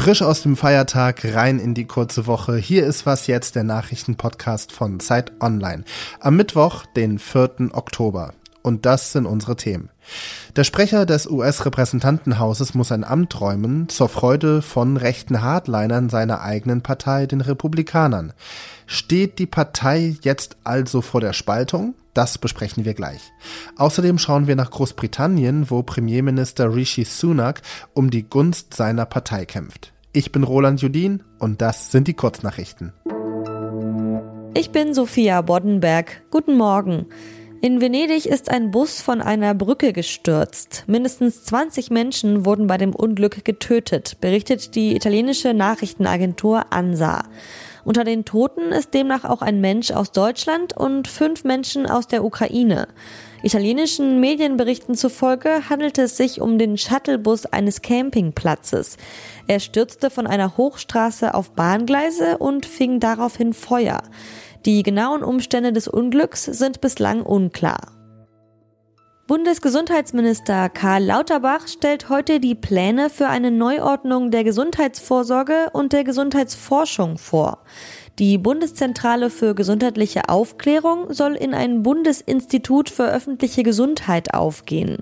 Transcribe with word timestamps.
Frisch 0.00 0.22
aus 0.22 0.40
dem 0.40 0.56
Feiertag 0.56 1.22
rein 1.34 1.58
in 1.58 1.74
die 1.74 1.84
kurze 1.84 2.26
Woche. 2.26 2.56
Hier 2.56 2.86
ist 2.86 3.04
was 3.04 3.26
jetzt, 3.26 3.56
der 3.56 3.64
Nachrichtenpodcast 3.64 4.72
von 4.72 5.00
Zeit 5.00 5.32
Online. 5.38 5.84
Am 6.18 6.34
Mittwoch, 6.34 6.86
den 6.96 7.18
4. 7.18 7.68
Oktober. 7.72 8.32
Und 8.62 8.86
das 8.86 9.12
sind 9.12 9.26
unsere 9.26 9.56
Themen. 9.56 9.90
Der 10.56 10.64
Sprecher 10.64 11.04
des 11.04 11.26
US-Repräsentantenhauses 11.28 12.74
muss 12.74 12.92
ein 12.92 13.04
Amt 13.04 13.40
räumen, 13.40 13.88
zur 13.88 14.08
Freude 14.08 14.62
von 14.62 14.96
rechten 14.96 15.42
Hardlinern 15.42 16.08
seiner 16.08 16.42
eigenen 16.42 16.82
Partei, 16.82 17.26
den 17.26 17.40
Republikanern. 17.40 18.32
Steht 18.86 19.38
die 19.38 19.46
Partei 19.46 20.16
jetzt 20.22 20.56
also 20.64 21.00
vor 21.00 21.20
der 21.20 21.32
Spaltung? 21.32 21.94
Das 22.14 22.38
besprechen 22.38 22.84
wir 22.84 22.94
gleich. 22.94 23.32
Außerdem 23.76 24.18
schauen 24.18 24.46
wir 24.46 24.54
nach 24.54 24.70
Großbritannien, 24.70 25.70
wo 25.70 25.82
Premierminister 25.82 26.74
Rishi 26.74 27.04
Sunak 27.04 27.62
um 27.94 28.10
die 28.10 28.28
Gunst 28.28 28.74
seiner 28.74 29.06
Partei 29.06 29.46
kämpft. 29.46 29.92
Ich 30.12 30.30
bin 30.30 30.42
Roland 30.42 30.82
Judin 30.82 31.22
und 31.38 31.62
das 31.62 31.90
sind 31.90 32.06
die 32.06 32.14
Kurznachrichten. 32.14 32.92
Ich 34.54 34.70
bin 34.70 34.92
Sophia 34.92 35.40
Boddenberg. 35.40 36.22
Guten 36.30 36.58
Morgen. 36.58 37.06
In 37.64 37.80
Venedig 37.80 38.26
ist 38.26 38.50
ein 38.50 38.72
Bus 38.72 39.00
von 39.00 39.20
einer 39.22 39.54
Brücke 39.54 39.92
gestürzt. 39.92 40.82
Mindestens 40.88 41.44
20 41.44 41.92
Menschen 41.92 42.44
wurden 42.44 42.66
bei 42.66 42.76
dem 42.76 42.92
Unglück 42.92 43.44
getötet, 43.44 44.16
berichtet 44.20 44.74
die 44.74 44.96
italienische 44.96 45.54
Nachrichtenagentur 45.54 46.72
ANSA. 46.72 47.22
Unter 47.84 48.02
den 48.02 48.24
Toten 48.24 48.72
ist 48.72 48.94
demnach 48.94 49.24
auch 49.24 49.42
ein 49.42 49.60
Mensch 49.60 49.92
aus 49.92 50.10
Deutschland 50.10 50.76
und 50.76 51.06
fünf 51.06 51.44
Menschen 51.44 51.86
aus 51.86 52.08
der 52.08 52.24
Ukraine. 52.24 52.88
Italienischen 53.44 54.18
Medienberichten 54.18 54.96
zufolge 54.96 55.68
handelte 55.68 56.02
es 56.02 56.16
sich 56.16 56.40
um 56.40 56.58
den 56.58 56.76
Shuttlebus 56.78 57.46
eines 57.46 57.80
Campingplatzes. 57.80 58.96
Er 59.46 59.60
stürzte 59.60 60.10
von 60.10 60.26
einer 60.26 60.56
Hochstraße 60.56 61.32
auf 61.32 61.52
Bahngleise 61.52 62.38
und 62.38 62.66
fing 62.66 62.98
daraufhin 62.98 63.52
Feuer. 63.52 64.02
Die 64.64 64.84
genauen 64.84 65.24
Umstände 65.24 65.72
des 65.72 65.88
Unglücks 65.88 66.44
sind 66.44 66.80
bislang 66.80 67.22
unklar. 67.22 67.80
Bundesgesundheitsminister 69.26 70.68
Karl 70.68 71.04
Lauterbach 71.04 71.66
stellt 71.66 72.08
heute 72.08 72.38
die 72.38 72.54
Pläne 72.54 73.08
für 73.10 73.28
eine 73.28 73.50
Neuordnung 73.50 74.30
der 74.30 74.44
Gesundheitsvorsorge 74.44 75.70
und 75.72 75.92
der 75.92 76.04
Gesundheitsforschung 76.04 77.18
vor. 77.18 77.64
Die 78.18 78.38
Bundeszentrale 78.38 79.30
für 79.30 79.54
gesundheitliche 79.54 80.28
Aufklärung 80.28 81.12
soll 81.12 81.34
in 81.34 81.54
ein 81.54 81.82
Bundesinstitut 81.82 82.88
für 82.90 83.10
öffentliche 83.10 83.62
Gesundheit 83.62 84.34
aufgehen. 84.34 84.98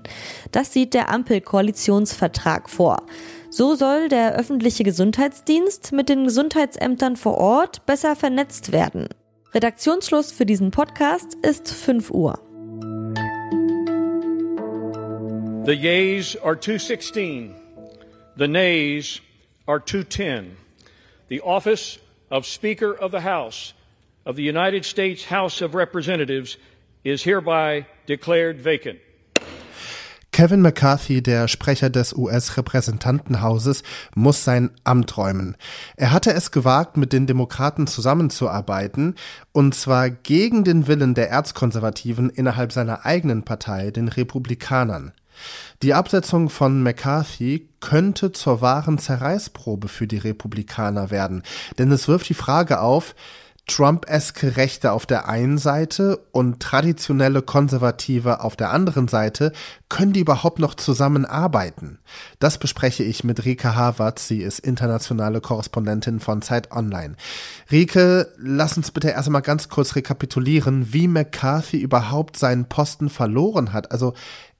Das 0.51 0.73
sieht 0.73 0.93
der 0.93 1.09
Ampelkoalitionsvertrag 1.09 2.69
vor. 2.69 3.03
So 3.49 3.75
soll 3.75 4.07
der 4.07 4.35
öffentliche 4.35 4.83
Gesundheitsdienst 4.83 5.91
mit 5.91 6.09
den 6.09 6.23
Gesundheitsämtern 6.23 7.15
vor 7.15 7.37
Ort 7.37 7.85
besser 7.85 8.15
vernetzt 8.15 8.71
werden. 8.71 9.07
Redaktionsschluss 9.53 10.31
für 10.31 10.45
diesen 10.45 10.71
Podcast 10.71 11.35
ist 11.41 11.69
5 11.69 12.09
Uhr. 12.11 12.39
The 15.65 15.73
yeas 15.73 16.37
are 16.37 16.57
216. 16.57 17.53
The 18.37 18.47
nays 18.47 19.19
are 19.67 19.81
210. 19.83 20.55
The 21.27 21.41
office 21.41 21.99
of 22.29 22.45
Speaker 22.45 22.93
of 22.93 23.11
the 23.11 23.23
House 23.23 23.73
of 24.25 24.37
the 24.37 24.43
United 24.43 24.85
States 24.85 25.29
House 25.29 25.61
of 25.61 25.75
Representatives 25.75 26.57
is 27.03 27.21
hereby 27.23 27.85
declared 28.05 28.57
vacant. 28.57 28.99
Kevin 30.31 30.61
McCarthy, 30.61 31.21
der 31.21 31.49
Sprecher 31.49 31.89
des 31.89 32.13
US-Repräsentantenhauses, 32.13 33.83
muss 34.15 34.45
sein 34.45 34.71
Amt 34.85 35.17
räumen. 35.17 35.57
Er 35.97 36.11
hatte 36.11 36.33
es 36.33 36.51
gewagt, 36.51 36.95
mit 36.95 37.11
den 37.11 37.27
Demokraten 37.27 37.85
zusammenzuarbeiten, 37.85 39.15
und 39.51 39.75
zwar 39.75 40.09
gegen 40.09 40.63
den 40.63 40.87
Willen 40.87 41.15
der 41.15 41.29
Erzkonservativen 41.29 42.29
innerhalb 42.29 42.71
seiner 42.71 43.05
eigenen 43.05 43.43
Partei, 43.43 43.91
den 43.91 44.07
Republikanern. 44.07 45.11
Die 45.83 45.93
Absetzung 45.93 46.49
von 46.49 46.81
McCarthy 46.81 47.67
könnte 47.81 48.31
zur 48.31 48.61
wahren 48.61 48.99
Zerreißprobe 48.99 49.89
für 49.89 50.07
die 50.07 50.17
Republikaner 50.17 51.11
werden, 51.11 51.43
denn 51.77 51.91
es 51.91 52.07
wirft 52.07 52.29
die 52.29 52.35
Frage 52.35 52.79
auf, 52.79 53.15
Trump-eske 53.71 54.57
Rechte 54.57 54.91
auf 54.91 55.05
der 55.05 55.29
einen 55.29 55.57
Seite 55.57 56.17
und 56.31 56.59
traditionelle 56.59 57.41
Konservative 57.41 58.41
auf 58.41 58.57
der 58.57 58.71
anderen 58.71 59.07
Seite, 59.07 59.53
können 59.87 60.11
die 60.11 60.19
überhaupt 60.19 60.59
noch 60.59 60.75
zusammenarbeiten? 60.75 61.99
Das 62.39 62.57
bespreche 62.57 63.03
ich 63.03 63.23
mit 63.23 63.45
Rike 63.45 63.73
Harvard. 63.73 64.19
Sie 64.19 64.41
ist 64.41 64.59
internationale 64.59 65.39
Korrespondentin 65.39 66.19
von 66.19 66.41
Zeit 66.41 66.73
Online. 66.73 67.15
Rike, 67.71 68.33
lass 68.37 68.75
uns 68.75 68.91
bitte 68.91 69.09
erst 69.09 69.29
einmal 69.29 69.41
ganz 69.41 69.69
kurz 69.69 69.95
rekapitulieren, 69.95 70.91
wie 70.91 71.07
McCarthy 71.07 71.77
überhaupt 71.77 72.37
seinen 72.37 72.65
Posten 72.67 73.09
verloren 73.09 73.71
hat. 73.71 73.93
Also 73.93 74.13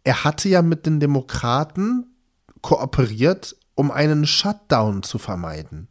er 0.05 0.23
hatte 0.23 0.47
ja 0.47 0.61
mit 0.61 0.85
den 0.85 1.01
Demokraten 1.01 2.16
kooperiert, 2.61 3.57
um 3.75 3.91
einen 3.91 4.25
Shutdown 4.25 5.03
zu 5.03 5.17
vermeiden. 5.17 5.89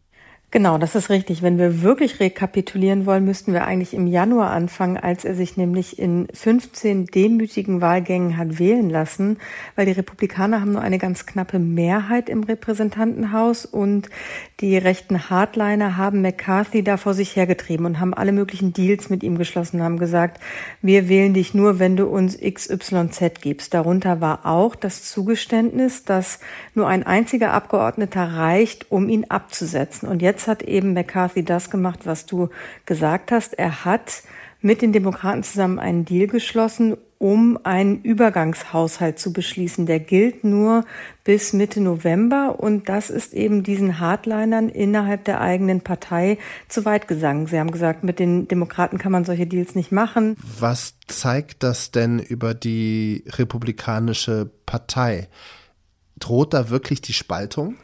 Genau, 0.52 0.78
das 0.78 0.96
ist 0.96 1.10
richtig. 1.10 1.42
Wenn 1.42 1.58
wir 1.58 1.80
wirklich 1.82 2.18
rekapitulieren 2.18 3.06
wollen, 3.06 3.24
müssten 3.24 3.52
wir 3.52 3.66
eigentlich 3.66 3.94
im 3.94 4.08
Januar 4.08 4.50
anfangen, 4.50 4.96
als 4.96 5.24
er 5.24 5.36
sich 5.36 5.56
nämlich 5.56 5.96
in 6.00 6.26
15 6.34 7.06
demütigen 7.06 7.80
Wahlgängen 7.80 8.36
hat 8.36 8.58
wählen 8.58 8.90
lassen, 8.90 9.38
weil 9.76 9.86
die 9.86 9.92
Republikaner 9.92 10.60
haben 10.60 10.72
nur 10.72 10.82
eine 10.82 10.98
ganz 10.98 11.24
knappe 11.24 11.60
Mehrheit 11.60 12.28
im 12.28 12.42
Repräsentantenhaus 12.42 13.64
und 13.64 14.10
die 14.58 14.76
rechten 14.76 15.30
Hardliner 15.30 15.96
haben 15.96 16.20
McCarthy 16.20 16.82
da 16.82 16.96
vor 16.96 17.14
sich 17.14 17.36
hergetrieben 17.36 17.86
und 17.86 18.00
haben 18.00 18.12
alle 18.12 18.32
möglichen 18.32 18.72
Deals 18.72 19.08
mit 19.08 19.22
ihm 19.22 19.38
geschlossen, 19.38 19.84
haben 19.84 20.00
gesagt, 20.00 20.40
wir 20.82 21.08
wählen 21.08 21.32
dich 21.32 21.54
nur, 21.54 21.78
wenn 21.78 21.96
du 21.96 22.06
uns 22.06 22.36
XYZ 22.36 23.40
gibst. 23.40 23.72
Darunter 23.72 24.20
war 24.20 24.44
auch 24.46 24.74
das 24.74 25.04
Zugeständnis, 25.04 26.02
dass 26.02 26.40
nur 26.74 26.88
ein 26.88 27.04
einziger 27.04 27.52
Abgeordneter 27.52 28.24
reicht, 28.34 28.90
um 28.90 29.08
ihn 29.08 29.26
abzusetzen. 29.28 30.08
Und 30.08 30.20
jetzt 30.22 30.39
hat 30.48 30.62
eben 30.62 30.92
McCarthy 30.92 31.44
das 31.44 31.70
gemacht, 31.70 32.00
was 32.04 32.26
du 32.26 32.48
gesagt 32.86 33.32
hast. 33.32 33.58
Er 33.58 33.84
hat 33.84 34.22
mit 34.60 34.82
den 34.82 34.92
Demokraten 34.92 35.42
zusammen 35.42 35.78
einen 35.78 36.04
Deal 36.04 36.26
geschlossen, 36.26 36.96
um 37.18 37.58
einen 37.64 38.00
Übergangshaushalt 38.00 39.18
zu 39.18 39.32
beschließen. 39.34 39.84
Der 39.84 40.00
gilt 40.00 40.42
nur 40.42 40.86
bis 41.22 41.52
Mitte 41.52 41.80
November 41.80 42.56
und 42.58 42.88
das 42.88 43.10
ist 43.10 43.34
eben 43.34 43.62
diesen 43.62 44.00
Hardlinern 44.00 44.70
innerhalb 44.70 45.24
der 45.24 45.40
eigenen 45.42 45.82
Partei 45.82 46.38
zu 46.68 46.86
weit 46.86 47.08
gesangen. 47.08 47.46
Sie 47.46 47.58
haben 47.58 47.72
gesagt, 47.72 48.04
mit 48.04 48.18
den 48.18 48.48
Demokraten 48.48 48.96
kann 48.96 49.12
man 49.12 49.26
solche 49.26 49.46
Deals 49.46 49.74
nicht 49.74 49.92
machen. 49.92 50.36
Was 50.58 50.94
zeigt 51.08 51.62
das 51.62 51.90
denn 51.90 52.20
über 52.20 52.54
die 52.54 53.24
republikanische 53.28 54.50
Partei? 54.64 55.28
Droht 56.18 56.54
da 56.54 56.70
wirklich 56.70 57.02
die 57.02 57.12
Spaltung? 57.12 57.76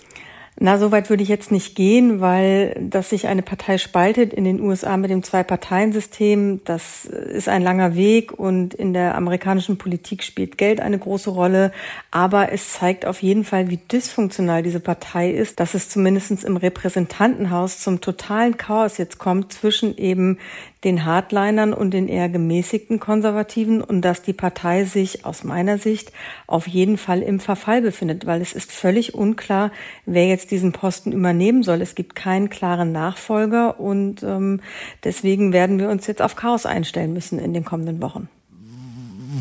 Na, 0.58 0.78
so 0.78 0.90
weit 0.90 1.10
würde 1.10 1.22
ich 1.22 1.28
jetzt 1.28 1.52
nicht 1.52 1.74
gehen, 1.74 2.22
weil 2.22 2.74
dass 2.80 3.10
sich 3.10 3.26
eine 3.26 3.42
Partei 3.42 3.76
spaltet 3.76 4.32
in 4.32 4.44
den 4.44 4.58
USA 4.58 4.96
mit 4.96 5.10
dem 5.10 5.22
Zwei-Parteien-System, 5.22 6.62
das 6.64 7.04
ist 7.04 7.50
ein 7.50 7.60
langer 7.60 7.94
Weg 7.94 8.32
und 8.32 8.72
in 8.72 8.94
der 8.94 9.16
amerikanischen 9.16 9.76
Politik 9.76 10.22
spielt 10.22 10.56
Geld 10.56 10.80
eine 10.80 10.98
große 10.98 11.28
Rolle. 11.28 11.72
Aber 12.10 12.52
es 12.52 12.72
zeigt 12.72 13.04
auf 13.04 13.22
jeden 13.22 13.44
Fall, 13.44 13.68
wie 13.68 13.76
dysfunktional 13.76 14.62
diese 14.62 14.80
Partei 14.80 15.30
ist, 15.30 15.60
dass 15.60 15.74
es 15.74 15.90
zumindest 15.90 16.42
im 16.42 16.56
Repräsentantenhaus 16.56 17.80
zum 17.80 18.00
totalen 18.00 18.56
Chaos 18.56 18.96
jetzt 18.96 19.18
kommt 19.18 19.52
zwischen 19.52 19.98
eben 19.98 20.38
den 20.86 21.04
Hardlinern 21.04 21.74
und 21.74 21.90
den 21.90 22.06
eher 22.06 22.28
gemäßigten 22.28 23.00
Konservativen 23.00 23.82
und 23.82 24.02
dass 24.02 24.22
die 24.22 24.32
Partei 24.32 24.84
sich 24.84 25.24
aus 25.24 25.42
meiner 25.42 25.78
Sicht 25.78 26.12
auf 26.46 26.68
jeden 26.68 26.96
Fall 26.96 27.22
im 27.22 27.40
Verfall 27.40 27.82
befindet, 27.82 28.24
weil 28.24 28.40
es 28.40 28.52
ist 28.52 28.70
völlig 28.70 29.12
unklar, 29.12 29.72
wer 30.06 30.28
jetzt 30.28 30.52
diesen 30.52 30.70
Posten 30.70 31.10
übernehmen 31.10 31.64
soll. 31.64 31.82
Es 31.82 31.96
gibt 31.96 32.14
keinen 32.14 32.50
klaren 32.50 32.92
Nachfolger 32.92 33.80
und 33.80 34.22
ähm, 34.22 34.60
deswegen 35.02 35.52
werden 35.52 35.80
wir 35.80 35.90
uns 35.90 36.06
jetzt 36.06 36.22
auf 36.22 36.36
Chaos 36.36 36.66
einstellen 36.66 37.12
müssen 37.12 37.40
in 37.40 37.52
den 37.52 37.64
kommenden 37.64 38.00
Wochen. 38.00 38.28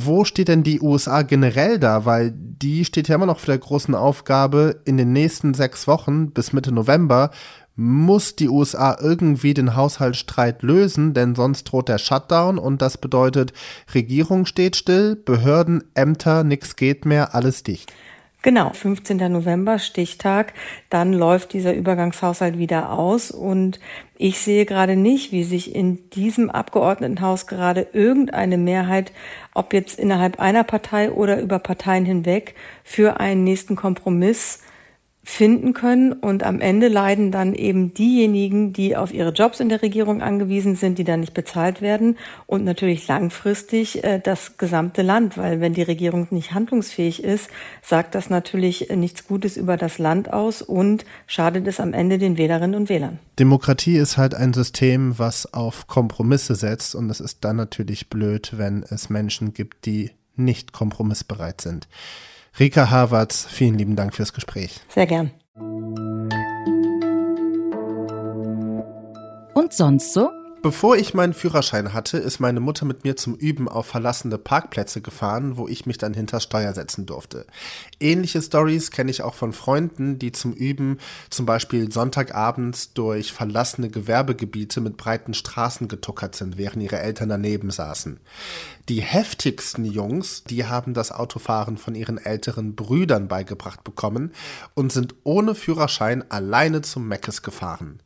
Wo 0.04 0.26
steht 0.26 0.48
denn 0.48 0.64
die 0.64 0.82
USA 0.82 1.22
generell 1.22 1.78
da? 1.78 2.06
Weil 2.06 2.34
die 2.36 2.86
steht 2.86 3.08
ja 3.08 3.16
immer 3.16 3.28
noch 3.28 3.40
vor 3.40 3.54
der 3.54 3.60
großen 3.60 3.94
Aufgabe, 3.94 4.82
in 4.86 4.98
den 4.98 5.14
nächsten 5.14 5.54
sechs 5.54 5.88
Wochen 5.88 6.32
bis 6.32 6.54
Mitte 6.54 6.72
November 6.72 7.30
muss 7.76 8.36
die 8.36 8.50
USA 8.50 8.98
irgendwie 9.02 9.54
den 9.54 9.76
Haushaltsstreit 9.76 10.64
lösen, 10.64 11.14
denn 11.14 11.36
sonst 11.36 11.66
droht 11.66 11.90
der 11.90 11.98
Shutdown 11.98 12.58
und 12.58 12.82
das 12.82 12.98
bedeutet, 12.98 13.54
Regierung 13.94 14.46
steht 14.46 14.76
still, 14.76 15.16
Behörden, 15.16 15.84
Ämter, 15.94 16.44
nichts 16.44 16.76
geht 16.76 17.06
mehr, 17.06 17.36
alles 17.36 17.64
dicht. 17.64 17.94
Genau, 18.46 18.72
15. 18.74 19.18
November, 19.32 19.80
Stichtag, 19.80 20.54
dann 20.92 21.14
läuft 21.14 21.54
dieser 21.54 21.74
Übergangshaushalt 21.74 22.60
wieder 22.60 22.92
aus 22.92 23.32
und 23.32 23.80
ich 24.20 24.38
sehe 24.38 24.68
gerade 24.68 24.96
nicht, 24.96 25.32
wie 25.32 25.44
sich 25.44 25.74
in 25.74 26.12
diesem 26.12 26.52
Abgeordnetenhaus 26.52 27.48
gerade 27.48 27.88
irgendeine 27.92 28.60
Mehrheit, 28.60 29.12
ob 29.56 29.74
jetzt 29.74 29.98
innerhalb 29.98 30.40
einer 30.40 30.64
Partei 30.64 31.12
oder 31.12 31.42
über 31.42 31.58
Parteien 31.58 32.06
hinweg, 32.06 32.54
für 32.84 33.20
einen 33.20 33.44
nächsten 33.44 33.76
Kompromiss 33.76 34.60
finden 35.28 35.74
können 35.74 36.14
und 36.14 36.44
am 36.44 36.62
Ende 36.62 36.88
leiden 36.88 37.32
dann 37.32 37.56
eben 37.56 37.96
diejenigen, 37.96 38.74
die 38.74 38.96
auf 38.96 39.12
ihre 39.12 39.32
Jobs 39.32 39.60
in 39.60 39.70
der 39.70 39.82
Regierung 39.82 40.22
angewiesen 40.22 40.76
sind, 40.76 41.00
die 41.00 41.04
dann 41.04 41.22
nicht 41.22 41.34
bezahlt 41.34 41.82
werden 41.82 42.18
und 42.46 42.64
natürlich 42.64 43.08
langfristig 43.08 44.04
äh, 44.04 44.20
das 44.24 44.58
gesamte 44.58 45.02
Land, 45.02 45.36
weil 45.36 45.60
wenn 45.62 45.74
die 45.74 45.82
Regierung 45.82 46.28
nicht 46.30 46.54
handlungsfähig 46.54 47.24
ist, 47.24 47.50
sagt 47.82 48.14
das 48.14 48.30
natürlich 48.30 48.90
nichts 48.96 49.28
Gutes 49.28 49.58
über 49.58 49.78
das 49.78 49.98
Land 49.98 50.32
aus 50.32 50.62
und 50.62 51.06
schadet 51.26 51.66
es 51.66 51.80
am 51.80 51.94
Ende 51.94 52.20
den 52.20 52.38
Wählerinnen 52.38 52.76
und 52.76 52.90
Wählern. 52.90 53.18
Demokratie 53.40 53.98
ist 53.98 54.18
halt 54.18 54.36
ein 54.36 54.54
System, 54.54 55.18
was 55.18 55.52
auf 55.52 55.88
Kompromisse 55.88 56.54
setzt 56.54 56.94
und 56.94 57.10
es 57.10 57.20
ist 57.20 57.44
dann 57.44 57.56
natürlich 57.56 58.12
blöd, 58.12 58.54
wenn 58.58 58.84
es 58.84 59.10
Menschen 59.10 59.56
gibt, 59.56 59.88
die 59.88 60.12
nicht 60.36 60.72
kompromissbereit 60.72 61.62
sind. 61.62 61.88
Rika 62.58 62.90
Havertz, 62.90 63.46
vielen 63.50 63.78
lieben 63.78 63.96
Dank 63.98 64.14
fürs 64.14 64.32
Gespräch. 64.32 64.80
Sehr 64.88 65.08
gern. 65.08 65.32
Und 69.54 69.74
sonst 69.74 70.14
so? 70.14 70.30
Bevor 70.66 70.98
ich 70.98 71.14
meinen 71.14 71.36
Führerschein 71.36 71.94
hatte, 71.94 72.18
ist 72.18 72.40
meine 72.40 72.60
Mutter 72.60 72.86
mit 72.86 73.04
mir 73.04 73.16
zum 73.16 73.36
Üben 73.36 73.70
auf 73.70 73.86
verlassene 73.86 74.40
Parkplätze 74.40 75.00
gefahren, 75.00 75.58
wo 75.58 75.68
ich 75.68 75.86
mich 75.86 76.00
dann 76.00 76.16
hinter 76.16 76.40
Steuer 76.40 76.74
setzen 76.74 77.06
durfte. 77.06 77.46
Ähnliche 78.00 78.42
Stories 78.42 78.90
kenne 78.90 79.12
ich 79.12 79.22
auch 79.22 79.36
von 79.36 79.54
Freunden, 79.54 80.18
die 80.18 80.32
zum 80.32 80.54
Üben 80.54 80.98
zum 81.30 81.46
Beispiel 81.46 81.92
Sonntagabends 81.92 82.94
durch 82.94 83.32
verlassene 83.32 83.92
Gewerbegebiete 83.92 84.82
mit 84.82 84.98
breiten 84.98 85.36
Straßen 85.36 85.88
getuckert 85.88 86.34
sind, 86.34 86.58
während 86.58 86.82
ihre 86.82 86.98
Eltern 86.98 87.30
daneben 87.30 87.70
saßen. 87.70 88.20
Die 88.90 89.02
heftigsten 89.02 89.86
Jungs, 89.86 90.46
die 90.46 90.66
haben 90.66 90.96
das 90.96 91.12
Autofahren 91.12 91.78
von 91.78 91.94
ihren 91.94 92.18
älteren 92.18 92.74
Brüdern 92.74 93.28
beigebracht 93.28 93.84
bekommen 93.84 94.32
und 94.74 94.92
sind 94.92 95.14
ohne 95.26 95.54
Führerschein 95.54 96.24
alleine 96.32 96.82
zum 96.82 97.08
Meckes 97.08 97.44
gefahren. 97.44 98.00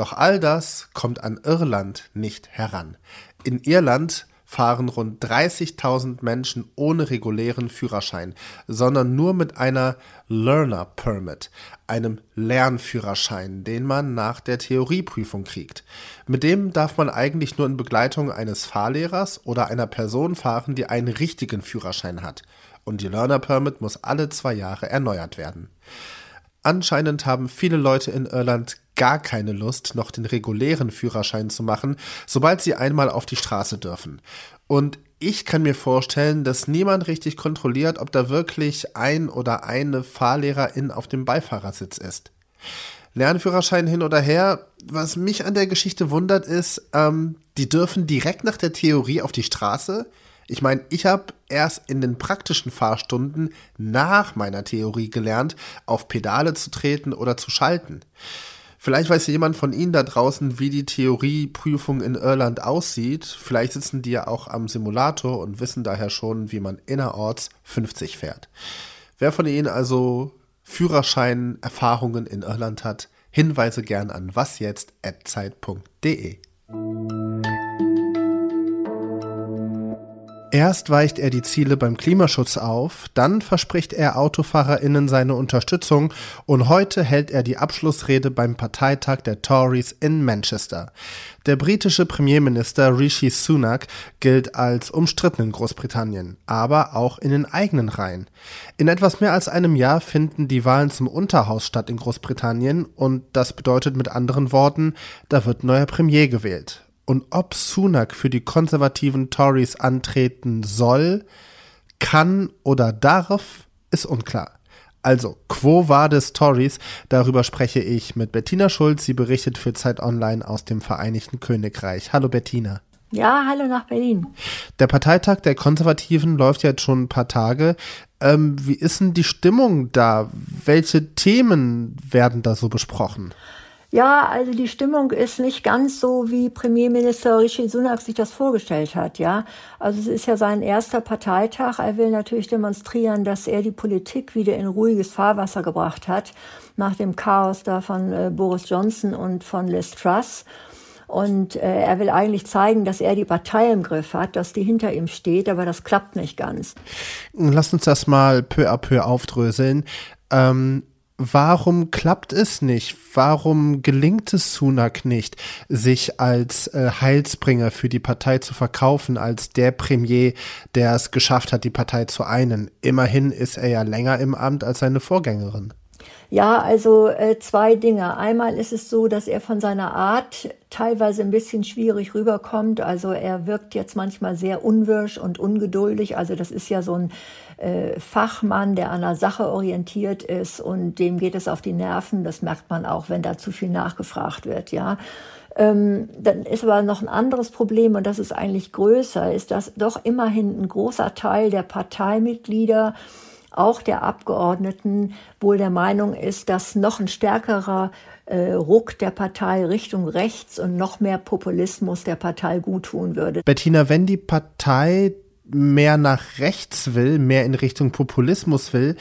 Doch 0.00 0.14
all 0.14 0.40
das 0.40 0.88
kommt 0.94 1.22
an 1.22 1.38
Irland 1.44 2.08
nicht 2.14 2.48
heran. 2.48 2.96
In 3.44 3.58
Irland 3.58 4.26
fahren 4.46 4.88
rund 4.88 5.22
30.000 5.22 6.24
Menschen 6.24 6.70
ohne 6.74 7.10
regulären 7.10 7.68
Führerschein, 7.68 8.34
sondern 8.66 9.14
nur 9.14 9.34
mit 9.34 9.58
einer 9.58 9.96
Learner 10.26 10.86
Permit, 10.86 11.50
einem 11.86 12.18
Lernführerschein, 12.34 13.62
den 13.62 13.84
man 13.84 14.14
nach 14.14 14.40
der 14.40 14.56
Theorieprüfung 14.56 15.44
kriegt. 15.44 15.84
Mit 16.26 16.44
dem 16.44 16.72
darf 16.72 16.96
man 16.96 17.10
eigentlich 17.10 17.58
nur 17.58 17.66
in 17.66 17.76
Begleitung 17.76 18.32
eines 18.32 18.64
Fahrlehrers 18.64 19.44
oder 19.44 19.68
einer 19.68 19.86
Person 19.86 20.34
fahren, 20.34 20.74
die 20.74 20.86
einen 20.86 21.08
richtigen 21.08 21.60
Führerschein 21.60 22.22
hat. 22.22 22.40
Und 22.84 23.02
die 23.02 23.08
Learner 23.08 23.38
Permit 23.38 23.82
muss 23.82 24.02
alle 24.02 24.30
zwei 24.30 24.54
Jahre 24.54 24.88
erneuert 24.88 25.36
werden. 25.36 25.68
Anscheinend 26.62 27.24
haben 27.26 27.50
viele 27.50 27.76
Leute 27.76 28.10
in 28.10 28.24
Irland 28.24 28.78
gar 29.00 29.18
keine 29.18 29.52
Lust, 29.52 29.94
noch 29.94 30.10
den 30.10 30.26
regulären 30.26 30.90
Führerschein 30.90 31.48
zu 31.48 31.62
machen, 31.62 31.96
sobald 32.26 32.60
sie 32.60 32.74
einmal 32.74 33.08
auf 33.08 33.24
die 33.24 33.36
Straße 33.36 33.78
dürfen. 33.78 34.20
Und 34.66 34.98
ich 35.18 35.46
kann 35.46 35.62
mir 35.62 35.74
vorstellen, 35.74 36.44
dass 36.44 36.68
niemand 36.68 37.06
richtig 37.06 37.38
kontrolliert, 37.38 37.98
ob 37.98 38.12
da 38.12 38.28
wirklich 38.28 38.98
ein 38.98 39.30
oder 39.30 39.64
eine 39.64 40.04
Fahrlehrerin 40.04 40.90
auf 40.90 41.08
dem 41.08 41.24
Beifahrersitz 41.24 41.96
ist. 41.96 42.30
Lernführerschein 43.14 43.86
hin 43.86 44.02
oder 44.02 44.20
her. 44.20 44.66
Was 44.84 45.16
mich 45.16 45.46
an 45.46 45.54
der 45.54 45.66
Geschichte 45.66 46.10
wundert, 46.10 46.44
ist, 46.44 46.82
ähm, 46.92 47.36
die 47.56 47.70
dürfen 47.70 48.06
direkt 48.06 48.44
nach 48.44 48.58
der 48.58 48.74
Theorie 48.74 49.22
auf 49.22 49.32
die 49.32 49.42
Straße. 49.42 50.10
Ich 50.46 50.60
meine, 50.60 50.82
ich 50.90 51.06
habe 51.06 51.32
erst 51.48 51.88
in 51.88 52.02
den 52.02 52.18
praktischen 52.18 52.70
Fahrstunden 52.70 53.54
nach 53.78 54.36
meiner 54.36 54.62
Theorie 54.62 55.08
gelernt, 55.08 55.56
auf 55.86 56.06
Pedale 56.06 56.52
zu 56.52 56.70
treten 56.70 57.14
oder 57.14 57.38
zu 57.38 57.50
schalten. 57.50 58.00
Vielleicht 58.82 59.10
weiß 59.10 59.26
jemand 59.26 59.56
von 59.56 59.74
Ihnen 59.74 59.92
da 59.92 60.02
draußen, 60.02 60.58
wie 60.58 60.70
die 60.70 60.86
Theorieprüfung 60.86 62.00
in 62.00 62.14
Irland 62.14 62.62
aussieht. 62.62 63.26
Vielleicht 63.26 63.74
sitzen 63.74 64.00
die 64.00 64.12
ja 64.12 64.26
auch 64.26 64.48
am 64.48 64.68
Simulator 64.68 65.38
und 65.40 65.60
wissen 65.60 65.84
daher 65.84 66.08
schon, 66.08 66.50
wie 66.50 66.60
man 66.60 66.80
innerorts 66.86 67.50
50 67.62 68.16
fährt. 68.16 68.48
Wer 69.18 69.32
von 69.32 69.44
Ihnen 69.44 69.68
also 69.68 70.32
Führerschein-Erfahrungen 70.62 72.24
in 72.24 72.40
Irland 72.40 72.82
hat, 72.82 73.10
Hinweise 73.30 73.82
gern 73.82 74.10
an 74.10 74.34
wasjetzt.zeit.de. 74.34 76.38
Erst 80.52 80.90
weicht 80.90 81.20
er 81.20 81.30
die 81.30 81.42
Ziele 81.42 81.76
beim 81.76 81.96
Klimaschutz 81.96 82.56
auf, 82.56 83.06
dann 83.14 83.40
verspricht 83.40 83.92
er 83.92 84.18
AutofahrerInnen 84.18 85.08
seine 85.08 85.34
Unterstützung 85.36 86.12
und 86.44 86.68
heute 86.68 87.04
hält 87.04 87.30
er 87.30 87.44
die 87.44 87.56
Abschlussrede 87.56 88.32
beim 88.32 88.56
Parteitag 88.56 89.20
der 89.20 89.42
Tories 89.42 89.92
in 89.92 90.24
Manchester. 90.24 90.92
Der 91.46 91.54
britische 91.54 92.04
Premierminister 92.04 92.98
Rishi 92.98 93.30
Sunak 93.30 93.86
gilt 94.18 94.56
als 94.56 94.90
umstritten 94.90 95.42
in 95.42 95.52
Großbritannien, 95.52 96.36
aber 96.46 96.96
auch 96.96 97.18
in 97.18 97.30
den 97.30 97.46
eigenen 97.46 97.88
Reihen. 97.88 98.26
In 98.76 98.88
etwas 98.88 99.20
mehr 99.20 99.32
als 99.32 99.46
einem 99.46 99.76
Jahr 99.76 100.00
finden 100.00 100.48
die 100.48 100.64
Wahlen 100.64 100.90
zum 100.90 101.06
Unterhaus 101.06 101.64
statt 101.64 101.88
in 101.88 101.96
Großbritannien 101.96 102.86
und 102.86 103.22
das 103.34 103.52
bedeutet 103.52 103.96
mit 103.96 104.08
anderen 104.08 104.50
Worten, 104.50 104.94
da 105.28 105.44
wird 105.46 105.62
neuer 105.62 105.86
Premier 105.86 106.26
gewählt 106.26 106.82
und 107.10 107.24
ob 107.30 107.54
Sunak 107.54 108.14
für 108.14 108.30
die 108.30 108.42
konservativen 108.42 109.30
Tories 109.30 109.74
antreten 109.74 110.62
soll, 110.62 111.24
kann 111.98 112.50
oder 112.62 112.92
darf, 112.92 113.66
ist 113.90 114.06
unklar. 114.06 114.60
Also, 115.02 115.36
quo 115.48 115.88
vadis 115.88 116.32
Tories? 116.32 116.78
Darüber 117.08 117.42
spreche 117.42 117.80
ich 117.80 118.14
mit 118.14 118.30
Bettina 118.30 118.68
Schulz. 118.68 119.04
Sie 119.06 119.14
berichtet 119.14 119.58
für 119.58 119.72
Zeit 119.72 119.98
Online 119.98 120.46
aus 120.46 120.64
dem 120.64 120.80
Vereinigten 120.80 121.40
Königreich. 121.40 122.12
Hallo 122.12 122.28
Bettina. 122.28 122.80
Ja, 123.10 123.44
hallo 123.48 123.66
nach 123.66 123.88
Berlin. 123.88 124.28
Der 124.78 124.86
Parteitag 124.86 125.40
der 125.40 125.56
Konservativen 125.56 126.38
läuft 126.38 126.62
jetzt 126.62 126.82
schon 126.82 127.02
ein 127.02 127.08
paar 127.08 127.26
Tage. 127.26 127.74
Ähm, 128.20 128.54
wie 128.64 128.74
ist 128.74 129.00
denn 129.00 129.14
die 129.14 129.24
Stimmung 129.24 129.90
da? 129.90 130.30
Welche 130.64 131.12
Themen 131.16 131.96
werden 132.08 132.42
da 132.42 132.54
so 132.54 132.68
besprochen? 132.68 133.34
Ja, 133.92 134.28
also 134.28 134.52
die 134.52 134.68
Stimmung 134.68 135.10
ist 135.10 135.40
nicht 135.40 135.64
ganz 135.64 135.98
so, 135.98 136.30
wie 136.30 136.48
Premierminister 136.48 137.40
Rishi 137.40 137.68
Sunak 137.68 138.00
sich 138.00 138.14
das 138.14 138.30
vorgestellt 138.30 138.94
hat, 138.94 139.18
ja. 139.18 139.44
Also 139.80 139.98
es 139.98 140.06
ist 140.06 140.26
ja 140.26 140.36
sein 140.36 140.62
erster 140.62 141.00
Parteitag. 141.00 141.80
Er 141.80 141.96
will 141.96 142.10
natürlich 142.10 142.46
demonstrieren, 142.46 143.24
dass 143.24 143.48
er 143.48 143.62
die 143.62 143.72
Politik 143.72 144.36
wieder 144.36 144.56
in 144.56 144.68
ruhiges 144.68 145.10
Fahrwasser 145.10 145.62
gebracht 145.62 146.06
hat, 146.06 146.32
nach 146.76 146.94
dem 146.94 147.16
Chaos 147.16 147.64
da 147.64 147.80
von 147.80 148.12
äh, 148.12 148.30
Boris 148.32 148.68
Johnson 148.68 149.12
und 149.12 149.42
von 149.42 149.66
Liz 149.66 149.90
Truss. 149.90 150.44
Und 151.08 151.56
äh, 151.56 151.82
er 151.82 151.98
will 151.98 152.10
eigentlich 152.10 152.46
zeigen, 152.46 152.84
dass 152.84 153.00
er 153.00 153.16
die 153.16 153.24
Partei 153.24 153.72
im 153.72 153.82
Griff 153.82 154.14
hat, 154.14 154.36
dass 154.36 154.52
die 154.52 154.62
hinter 154.62 154.92
ihm 154.92 155.08
steht, 155.08 155.48
aber 155.48 155.64
das 155.64 155.82
klappt 155.82 156.14
nicht 156.14 156.36
ganz. 156.36 156.76
Lass 157.32 157.72
uns 157.72 157.84
das 157.86 158.06
mal 158.06 158.44
peu 158.44 158.70
à 158.70 158.76
peu 158.76 159.04
aufdröseln. 159.04 159.84
Ähm, 160.30 160.84
warum 161.20 161.90
klappt 161.90 162.32
es 162.32 162.62
nicht? 162.62 162.96
Warum 163.14 163.82
gelingt 163.82 164.32
es 164.32 164.54
Sunak 164.54 165.04
nicht, 165.04 165.36
sich 165.68 166.18
als 166.18 166.68
äh, 166.68 166.90
Heilsbringer 167.00 167.70
für 167.70 167.88
die 167.88 167.98
Partei 167.98 168.38
zu 168.38 168.54
verkaufen, 168.54 169.18
als 169.18 169.50
der 169.50 169.70
Premier, 169.70 170.32
der 170.74 170.94
es 170.94 171.10
geschafft 171.10 171.52
hat, 171.52 171.64
die 171.64 171.70
Partei 171.70 172.06
zu 172.06 172.24
einen? 172.24 172.70
Immerhin 172.80 173.32
ist 173.32 173.58
er 173.58 173.68
ja 173.68 173.82
länger 173.82 174.18
im 174.18 174.34
Amt 174.34 174.64
als 174.64 174.78
seine 174.78 175.00
Vorgängerin. 175.00 175.74
Ja, 176.32 176.60
also 176.60 177.08
äh, 177.08 177.40
zwei 177.40 177.74
Dinge. 177.74 178.16
Einmal 178.16 178.54
ist 178.54 178.72
es 178.72 178.88
so, 178.88 179.08
dass 179.08 179.26
er 179.26 179.40
von 179.40 179.60
seiner 179.60 179.94
Art 179.94 180.48
teilweise 180.70 181.22
ein 181.22 181.32
bisschen 181.32 181.64
schwierig 181.64 182.14
rüberkommt. 182.14 182.80
Also 182.80 183.10
er 183.10 183.48
wirkt 183.48 183.74
jetzt 183.74 183.96
manchmal 183.96 184.36
sehr 184.36 184.64
unwirsch 184.64 185.18
und 185.18 185.40
ungeduldig. 185.40 186.16
Also 186.16 186.36
das 186.36 186.52
ist 186.52 186.68
ja 186.68 186.82
so 186.82 186.94
ein 186.94 187.10
äh, 187.60 188.00
Fachmann, 188.00 188.74
der 188.74 188.90
an 188.90 189.02
der 189.02 189.16
Sache 189.16 189.48
orientiert 189.48 190.22
ist 190.22 190.60
und 190.60 190.94
dem 190.98 191.18
geht 191.18 191.34
es 191.34 191.46
auf 191.46 191.60
die 191.60 191.72
Nerven. 191.72 192.24
Das 192.24 192.42
merkt 192.42 192.70
man 192.70 192.86
auch, 192.86 193.08
wenn 193.08 193.22
da 193.22 193.38
zu 193.38 193.52
viel 193.52 193.68
nachgefragt 193.68 194.46
wird, 194.46 194.72
ja. 194.72 194.98
Ähm, 195.56 196.08
dann 196.16 196.42
ist 196.42 196.62
aber 196.62 196.82
noch 196.82 197.02
ein 197.02 197.08
anderes 197.08 197.50
Problem 197.50 197.96
und 197.96 198.06
das 198.06 198.18
ist 198.18 198.32
eigentlich 198.32 198.72
größer, 198.72 199.34
ist, 199.34 199.50
dass 199.50 199.74
doch 199.74 200.04
immerhin 200.04 200.60
ein 200.60 200.68
großer 200.68 201.14
Teil 201.14 201.50
der 201.50 201.64
Parteimitglieder 201.64 202.94
auch 203.50 203.82
der 203.82 204.02
Abgeordneten 204.02 205.14
wohl 205.40 205.58
der 205.58 205.70
Meinung 205.70 206.14
ist, 206.14 206.48
dass 206.48 206.76
noch 206.76 207.00
ein 207.00 207.08
stärkerer 207.08 207.90
äh, 208.26 208.52
Ruck 208.52 208.98
der 208.98 209.10
Partei 209.10 209.66
Richtung 209.66 210.08
rechts 210.08 210.58
und 210.58 210.76
noch 210.76 211.00
mehr 211.00 211.18
Populismus 211.18 212.04
der 212.04 212.14
Partei 212.14 212.60
guttun 212.60 213.16
würde. 213.16 213.42
Bettina, 213.44 213.88
wenn 213.88 214.06
die 214.06 214.16
Partei 214.16 215.14
mehr 215.52 215.96
nach 215.96 216.38
rechts 216.38 216.94
will, 216.94 217.18
mehr 217.18 217.44
in 217.44 217.54
Richtung 217.54 217.90
Populismus 217.90 218.72
will, 218.72 218.96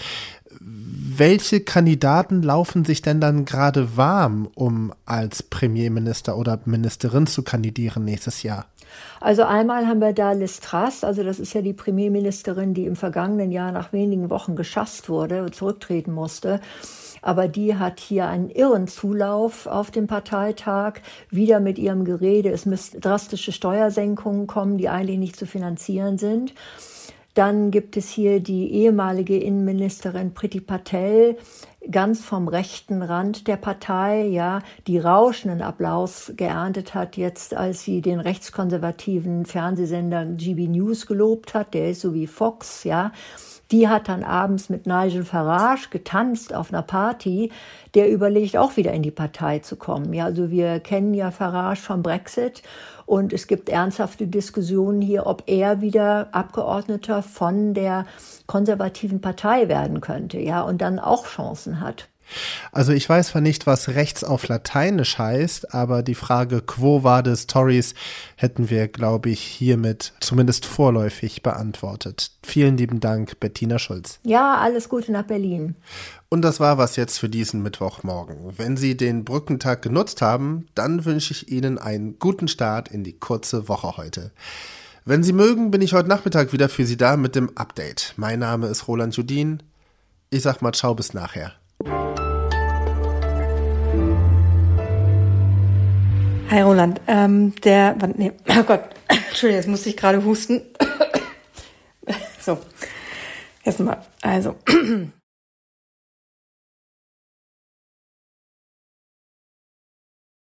welche 0.62 1.62
Kandidaten 1.62 2.41
laufen 2.41 2.86
sich 2.86 3.01
denn 3.01 3.22
dann 3.22 3.46
gerade 3.46 3.98
warm, 3.98 4.50
um 4.56 4.94
als 5.06 5.44
Premierminister 5.44 6.38
oder 6.38 6.60
Ministerin 6.65 7.27
zu 7.27 7.44
kandidieren 7.44 8.06
nächstes 8.06 8.44
Jahr? 8.44 8.65
Also 9.22 9.44
einmal 9.44 9.86
haben 9.88 10.00
wir 10.00 10.13
da 10.13 10.32
Liz 10.32 10.60
Truss, 10.60 11.03
also 11.03 11.24
das 11.24 11.39
ist 11.39 11.53
ja 11.53 11.62
die 11.62 11.74
Premierministerin, 11.74 12.74
die 12.74 12.86
im 12.86 12.96
vergangenen 12.96 13.51
Jahr 13.51 13.72
nach 13.72 13.94
wenigen 13.94 14.29
Wochen 14.29 14.56
geschasst 14.56 15.10
wurde 15.10 15.44
und 15.44 15.56
zurücktreten 15.56 16.12
musste. 16.12 16.60
Aber 17.22 17.48
die 17.48 17.76
hat 17.76 18.00
hier 18.00 18.28
einen 18.28 18.50
irren 18.50 18.88
Zulauf 18.88 19.68
auf 19.68 19.92
dem 19.92 20.08
Parteitag, 20.08 21.00
wieder 21.30 21.60
mit 21.60 21.78
ihrem 21.78 22.06
Gerede, 22.06 22.50
es 22.50 22.66
müssten 22.66 23.02
drastische 23.02 23.52
Steuersenkungen 23.52 24.48
kommen, 24.48 24.78
die 24.78 24.90
eigentlich 24.90 25.20
nicht 25.20 25.36
zu 25.36 25.46
finanzieren 25.46 26.18
sind. 26.18 26.54
Dann 27.36 27.72
gibt 27.72 27.96
es 27.96 28.10
hier 28.10 28.40
die 28.40 28.72
ehemalige 28.74 29.38
Innenministerin 29.38 30.34
Priti 30.34 30.60
Patel, 30.60 31.38
ganz 31.90 32.22
vom 32.22 32.48
rechten 32.48 33.02
Rand 33.02 33.48
der 33.48 33.56
Partei, 33.56 34.26
ja, 34.26 34.62
die 34.88 35.00
rauschenden 35.00 35.62
Applaus 35.62 36.34
geerntet 36.36 36.96
hat 36.96 37.18
jetzt, 37.18 37.54
als 37.54 37.84
sie 37.84 38.02
den 38.02 38.20
rechtskonservativen 38.20 39.46
Fernsehsender 39.46 40.26
GB 40.26 40.68
News 40.68 41.06
gelobt 41.06 41.54
hat, 41.54 41.74
der 41.74 41.92
ist 41.92 42.02
so 42.02 42.14
wie 42.14 42.28
Fox, 42.28 42.84
ja. 42.84 43.12
Die 43.72 43.88
hat 43.88 44.08
dann 44.10 44.24
abends 44.24 44.70
mit 44.70 44.88
Nigel 44.88 45.24
Farage 45.24 45.90
getanzt 45.92 46.56
auf 46.56 46.74
einer 46.74 46.82
Party. 46.82 47.52
Der 47.94 48.10
überlegt 48.10 48.58
auch 48.58 48.78
wieder 48.78 48.94
in 48.94 49.04
die 49.04 49.12
Partei 49.12 49.60
zu 49.60 49.76
kommen. 49.76 50.14
Ja, 50.14 50.26
also 50.26 50.50
wir 50.50 50.80
kennen 50.80 51.14
ja 51.14 51.30
Farage 51.30 51.82
vom 51.82 52.02
Brexit 52.02 52.64
und 53.06 53.34
es 53.34 53.48
gibt 53.48 53.70
ernsthafte 53.70 54.28
Diskussionen 54.28 55.02
hier, 55.02 55.26
ob 55.26 55.44
er 55.48 55.82
wieder 55.82 56.28
Abgeordneter 56.32 57.24
von 57.24 57.74
der 57.74 58.06
konservativen 58.46 59.22
Partei 59.22 59.68
werden 59.68 60.00
könnte, 60.00 60.40
ja, 60.40 60.62
und 60.62 60.82
dann 60.82 61.00
auch 61.00 61.26
Chancen 61.26 61.80
hat. 61.80 62.08
Also 62.72 62.92
ich 62.92 63.08
weiß 63.08 63.30
zwar 63.30 63.42
nicht, 63.42 63.68
was 63.68 63.90
rechts 63.90 64.24
auf 64.24 64.48
Lateinisch 64.48 65.18
heißt, 65.18 65.74
aber 65.74 66.04
die 66.04 66.16
Frage 66.16 66.62
Quo 66.62 67.04
vadis 67.04 67.48
Tories 67.48 67.94
hätten 68.36 68.70
wir, 68.70 68.88
glaube 68.88 69.30
ich, 69.30 69.42
hiermit 69.42 70.14
zumindest 70.20 70.66
vorläufig 70.66 71.44
beantwortet. 71.44 72.32
Vielen 72.44 72.78
lieben 72.78 73.00
Dank, 73.00 73.40
Bettina 73.40 73.80
Schulz. 73.80 74.20
Ja, 74.24 74.58
alles 74.58 74.90
Gute 74.90 75.12
nach 75.12 75.24
Berlin. 75.24 75.76
Und 76.30 76.44
das 76.44 76.60
war 76.60 76.78
was 76.78 76.96
jetzt 76.96 77.18
für 77.18 77.30
diesen 77.30 77.64
Mittwochmorgen. 77.64 78.54
Wenn 78.58 78.78
Sie 78.78 78.96
den 78.96 79.26
Brückentag 79.26 79.82
genutzt 79.82 80.22
haben, 80.22 80.68
dann 80.76 81.06
wünsche 81.06 81.34
ich 81.34 81.52
Ihnen 81.52 81.80
einen 81.80 82.20
guten 82.20 82.48
Start 82.48 82.88
in 82.90 83.04
die 83.04 83.18
kurze 83.18 83.68
Woche 83.68 83.98
heute. 83.98 84.32
Wenn 85.06 85.24
Sie 85.24 85.34
mögen, 85.34 85.72
bin 85.72 85.82
ich 85.82 85.94
heute 85.94 86.08
Nachmittag 86.08 86.54
wieder 86.54 86.70
für 86.70 86.86
Sie 86.86 86.98
da 86.98 87.18
mit 87.18 87.34
dem 87.34 87.58
Update. 87.58 88.14
Mein 88.16 88.40
Name 88.40 88.68
ist 88.68 88.88
Roland 88.88 89.16
Judin. 89.16 89.64
Ich 90.30 90.44
sag 90.44 90.62
mal 90.62 90.74
ciao 90.74 90.94
bis 90.94 91.16
nachher. 91.16 91.54
Hi 96.51 96.62
Roland, 96.62 97.00
ähm, 97.06 97.53
der, 97.63 97.96
nee, 98.15 98.32
oh 98.48 98.63
Gott, 98.63 98.82
Entschuldigung, 99.08 99.62
jetzt 99.62 99.68
musste 99.68 99.89
ich 99.89 99.98
gerade 99.98 100.25
husten. 100.25 100.62
so, 102.39 102.58
erstmal, 103.63 104.01
also, 104.24 104.56